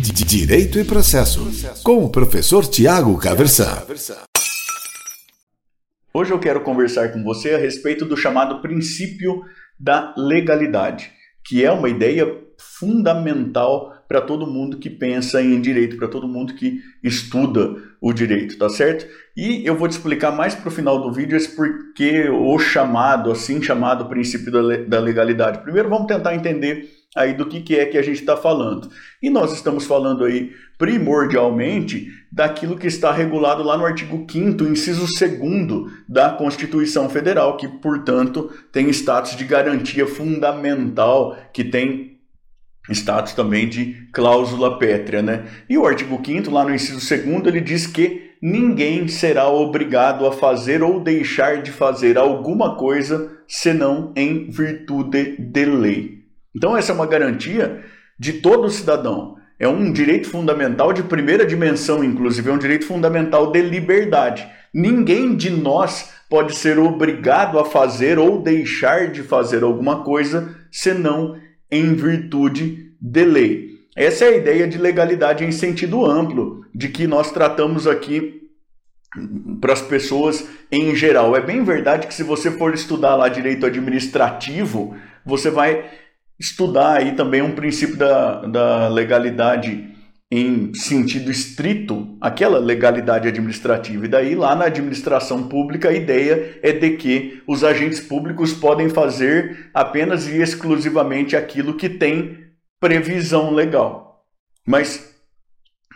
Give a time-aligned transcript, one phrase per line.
[0.00, 1.50] Direito e Processo,
[1.82, 3.82] com o professor Tiago Caversan.
[6.14, 9.42] Hoje eu quero conversar com você a respeito do chamado princípio
[9.78, 11.10] da legalidade,
[11.44, 12.32] que é uma ideia
[12.78, 18.56] fundamental para todo mundo que pensa em direito, para todo mundo que estuda o direito,
[18.56, 19.04] tá certo?
[19.36, 23.32] E eu vou te explicar mais para o final do vídeo esse porquê o chamado,
[23.32, 24.52] assim chamado princípio
[24.86, 25.62] da legalidade.
[25.62, 28.90] Primeiro vamos tentar entender aí do que, que é que a gente está falando.
[29.22, 35.06] E nós estamos falando aí primordialmente daquilo que está regulado lá no artigo 5 inciso
[35.06, 42.18] 2 da Constituição Federal, que, portanto, tem status de garantia fundamental, que tem
[42.90, 45.46] status também de cláusula pétrea, né?
[45.68, 50.32] E o artigo 5 lá no inciso 2 ele diz que ninguém será obrigado a
[50.32, 56.17] fazer ou deixar de fazer alguma coisa senão em virtude de lei.
[56.58, 57.84] Então, essa é uma garantia
[58.18, 59.36] de todo cidadão.
[59.60, 64.44] É um direito fundamental de primeira dimensão, inclusive, é um direito fundamental de liberdade.
[64.74, 71.36] Ninguém de nós pode ser obrigado a fazer ou deixar de fazer alguma coisa senão
[71.70, 73.68] em virtude de lei.
[73.96, 78.42] Essa é a ideia de legalidade em sentido amplo, de que nós tratamos aqui
[79.60, 81.36] para as pessoas em geral.
[81.36, 85.84] É bem verdade que se você for estudar lá direito administrativo, você vai
[86.38, 89.96] estudar aí também um princípio da, da legalidade
[90.30, 94.04] em sentido estrito, aquela legalidade administrativa.
[94.04, 98.90] E daí, lá na administração pública, a ideia é de que os agentes públicos podem
[98.90, 102.46] fazer apenas e exclusivamente aquilo que tem
[102.78, 104.26] previsão legal.
[104.66, 105.14] Mas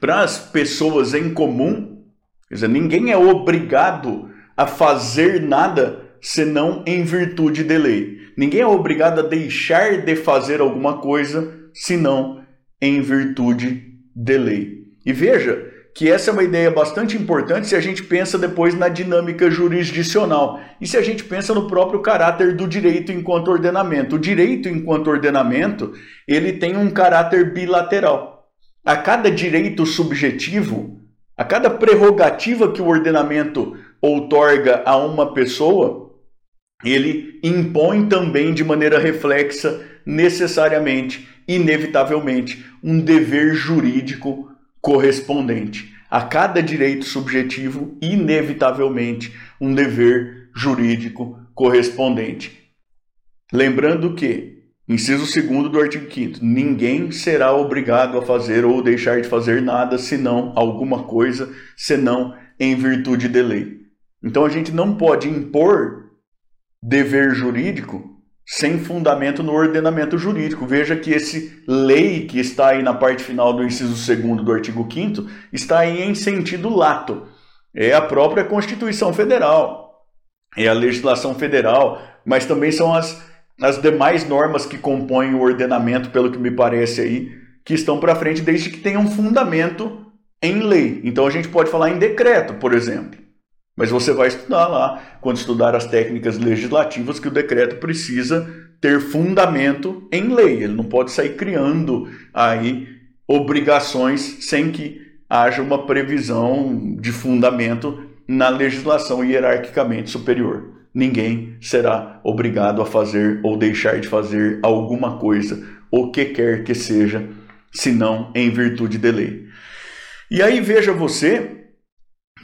[0.00, 2.04] para as pessoas em comum,
[2.48, 8.18] quer dizer, ninguém é obrigado a fazer nada senão em virtude de lei.
[8.36, 12.42] Ninguém é obrigado a deixar de fazer alguma coisa senão
[12.80, 14.84] em virtude de lei.
[15.04, 18.86] E veja que essa é uma ideia bastante importante se a gente pensa depois na
[18.86, 24.16] dinâmica jurisdicional e se a gente pensa no próprio caráter do direito enquanto ordenamento.
[24.16, 25.94] O direito enquanto ordenamento,
[26.28, 28.46] ele tem um caráter bilateral.
[28.84, 31.00] A cada direito subjetivo,
[31.34, 36.05] a cada prerrogativa que o ordenamento outorga a uma pessoa,
[36.84, 44.50] ele impõe também de maneira reflexa, necessariamente, inevitavelmente, um dever jurídico
[44.80, 45.94] correspondente.
[46.10, 52.70] A cada direito subjetivo, inevitavelmente, um dever jurídico correspondente.
[53.52, 59.28] Lembrando que, inciso 2 do artigo 5, ninguém será obrigado a fazer ou deixar de
[59.28, 63.80] fazer nada senão alguma coisa, senão em virtude de lei.
[64.22, 66.05] Então a gente não pode impor
[66.86, 68.14] dever jurídico
[68.46, 70.64] sem fundamento no ordenamento jurídico.
[70.66, 74.86] Veja que esse lei que está aí na parte final do inciso 2 do artigo
[74.88, 77.26] 5 está aí em sentido lato.
[77.74, 80.06] É a própria Constituição Federal,
[80.56, 83.20] é a legislação federal, mas também são as,
[83.60, 87.32] as demais normas que compõem o ordenamento, pelo que me parece aí,
[87.64, 90.06] que estão para frente desde que tenham fundamento
[90.40, 91.00] em lei.
[91.04, 93.25] Então a gente pode falar em decreto, por exemplo.
[93.76, 98.48] Mas você vai estudar lá, quando estudar as técnicas legislativas, que o decreto precisa
[98.80, 100.62] ter fundamento em lei.
[100.62, 102.88] Ele não pode sair criando aí
[103.28, 110.76] obrigações sem que haja uma previsão de fundamento na legislação hierarquicamente superior.
[110.94, 116.74] Ninguém será obrigado a fazer ou deixar de fazer alguma coisa, o que quer que
[116.74, 117.28] seja,
[117.70, 119.46] senão em virtude de lei.
[120.30, 121.65] E aí veja você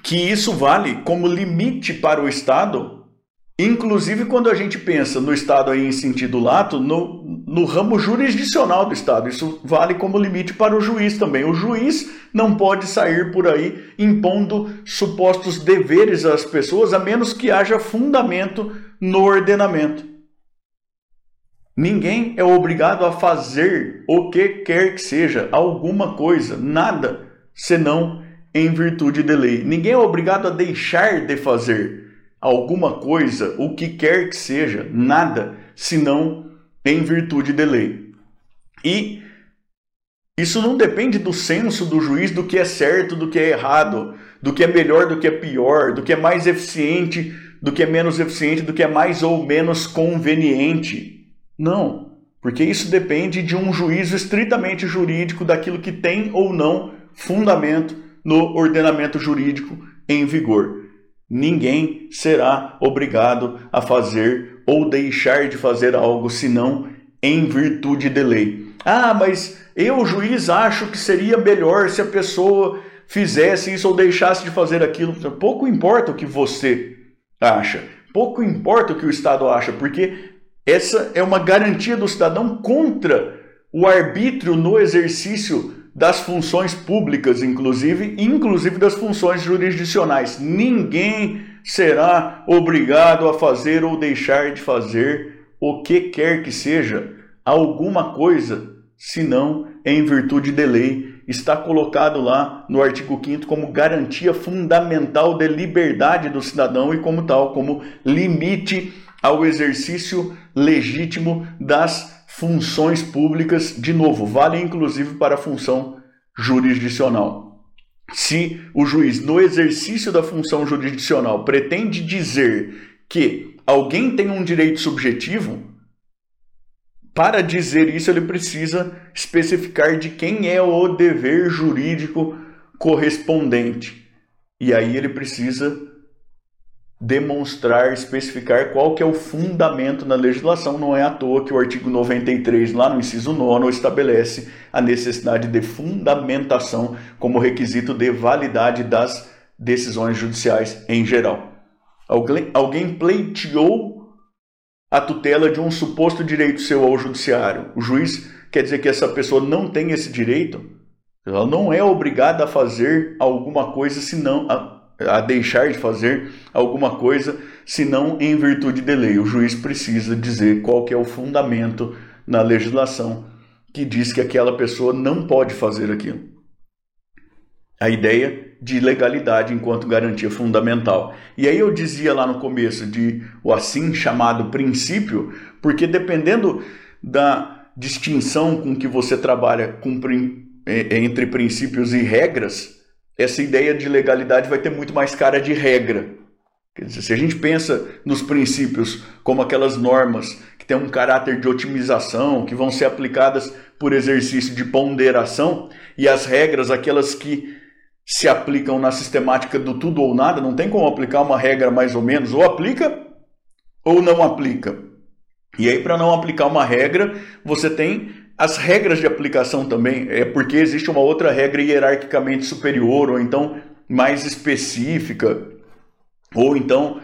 [0.02, 3.04] que isso vale como limite para o Estado,
[3.58, 8.86] inclusive quando a gente pensa no Estado aí em sentido lato, no, no ramo jurisdicional
[8.86, 9.28] do Estado.
[9.28, 11.44] Isso vale como limite para o juiz também.
[11.44, 17.50] O juiz não pode sair por aí impondo supostos deveres às pessoas, a menos que
[17.50, 20.12] haja fundamento no ordenamento.
[21.76, 28.21] Ninguém é obrigado a fazer o que quer que seja, alguma coisa, nada, senão
[28.54, 29.62] em virtude de lei.
[29.64, 32.10] Ninguém é obrigado a deixar de fazer
[32.40, 36.50] alguma coisa, o que quer que seja, nada, senão
[36.84, 38.12] em virtude de lei.
[38.84, 39.22] E
[40.38, 44.14] isso não depende do senso do juiz do que é certo, do que é errado,
[44.42, 47.82] do que é melhor, do que é pior, do que é mais eficiente, do que
[47.82, 51.28] é menos eficiente, do que é mais ou menos conveniente.
[51.56, 58.01] Não, porque isso depende de um juízo estritamente jurídico daquilo que tem ou não fundamento
[58.24, 59.78] no ordenamento jurídico
[60.08, 60.82] em vigor.
[61.28, 66.88] Ninguém será obrigado a fazer ou deixar de fazer algo senão
[67.22, 68.66] em virtude de lei.
[68.84, 74.44] Ah, mas eu, juiz, acho que seria melhor se a pessoa fizesse isso ou deixasse
[74.44, 75.14] de fazer aquilo.
[75.32, 76.96] Pouco importa o que você
[77.40, 77.82] acha,
[78.12, 80.30] pouco importa o que o Estado acha, porque
[80.66, 83.40] essa é uma garantia do cidadão contra
[83.72, 90.38] o arbítrio no exercício das funções públicas, inclusive, inclusive das funções jurisdicionais.
[90.38, 97.12] Ninguém será obrigado a fazer ou deixar de fazer o que quer que seja
[97.44, 101.12] alguma coisa, senão em virtude de lei.
[101.28, 107.22] Está colocado lá no artigo 5 como garantia fundamental de liberdade do cidadão e como
[107.22, 108.92] tal, como limite
[109.22, 116.02] ao exercício legítimo das funções públicas, de novo, vale inclusive para a função
[116.36, 117.62] jurisdicional.
[118.12, 124.80] Se o juiz, no exercício da função jurisdicional, pretende dizer que alguém tem um direito
[124.80, 125.62] subjetivo,
[127.14, 132.38] para dizer isso ele precisa especificar de quem é o dever jurídico
[132.78, 134.08] correspondente.
[134.58, 135.91] E aí ele precisa
[137.04, 140.78] demonstrar, especificar qual que é o fundamento na legislação.
[140.78, 145.48] Não é à toa que o artigo 93, lá no inciso 9, estabelece a necessidade
[145.48, 149.28] de fundamentação como requisito de validade das
[149.58, 151.50] decisões judiciais em geral.
[152.08, 154.12] Alguém, pleiteou
[154.88, 157.72] a tutela de um suposto direito seu ao judiciário.
[157.74, 160.64] O juiz quer dizer que essa pessoa não tem esse direito?
[161.26, 164.81] Ela não é obrigada a fazer alguma coisa senão a
[165.20, 169.18] deixar de fazer alguma coisa, senão em virtude de lei.
[169.18, 171.96] O juiz precisa dizer qual que é o fundamento
[172.26, 173.32] na legislação
[173.72, 176.20] que diz que aquela pessoa não pode fazer aquilo.
[177.80, 181.14] A ideia de legalidade enquanto garantia fundamental.
[181.36, 186.62] E aí eu dizia lá no começo de o assim chamado princípio, porque dependendo
[187.02, 189.98] da distinção com que você trabalha com,
[190.64, 192.81] é, entre princípios e regras,
[193.22, 196.08] essa ideia de legalidade vai ter muito mais cara de regra.
[196.74, 201.38] Quer dizer, se a gente pensa nos princípios como aquelas normas que têm um caráter
[201.38, 207.58] de otimização, que vão ser aplicadas por exercício de ponderação, e as regras, aquelas que
[208.06, 211.94] se aplicam na sistemática do tudo ou nada, não tem como aplicar uma regra mais
[211.94, 213.06] ou menos, ou aplica
[213.84, 214.91] ou não aplica.
[215.58, 217.14] E aí, para não aplicar uma regra,
[217.44, 223.10] você tem as regras de aplicação também, é porque existe uma outra regra hierarquicamente superior,
[223.10, 225.46] ou então mais específica,
[226.34, 227.00] ou então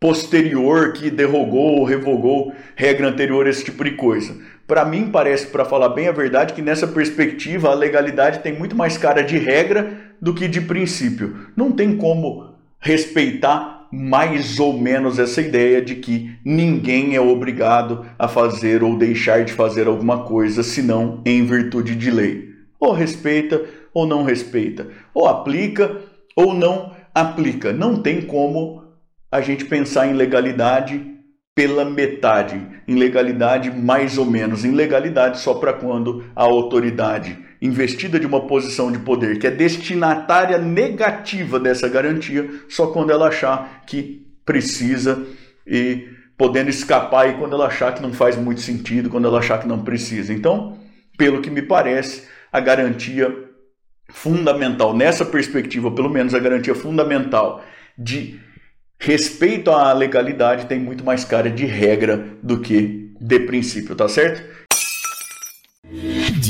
[0.00, 4.36] posterior que derrogou ou revogou regra anterior, esse tipo de coisa.
[4.66, 8.74] Para mim, parece, para falar bem a verdade, que nessa perspectiva a legalidade tem muito
[8.74, 11.46] mais cara de regra do que de princípio.
[11.54, 18.26] Não tem como respeitar mais ou menos essa ideia de que ninguém é obrigado a
[18.26, 22.48] fazer ou deixar de fazer alguma coisa senão em virtude de lei.
[22.80, 23.62] Ou respeita
[23.92, 26.00] ou não respeita, ou aplica
[26.34, 27.70] ou não aplica.
[27.72, 28.82] Não tem como
[29.30, 31.12] a gente pensar em legalidade
[31.54, 38.18] pela metade, em legalidade mais ou menos, em legalidade só para quando a autoridade investida
[38.18, 43.84] de uma posição de poder que é destinatária negativa dessa garantia, só quando ela achar
[43.86, 45.24] que precisa
[45.64, 49.60] e podendo escapar e quando ela achar que não faz muito sentido, quando ela achar
[49.60, 50.34] que não precisa.
[50.34, 50.76] Então,
[51.16, 53.32] pelo que me parece, a garantia
[54.10, 57.64] fundamental nessa perspectiva, pelo menos a garantia fundamental
[57.96, 58.40] de
[58.98, 64.42] respeito à legalidade tem muito mais cara de regra do que de princípio, tá certo?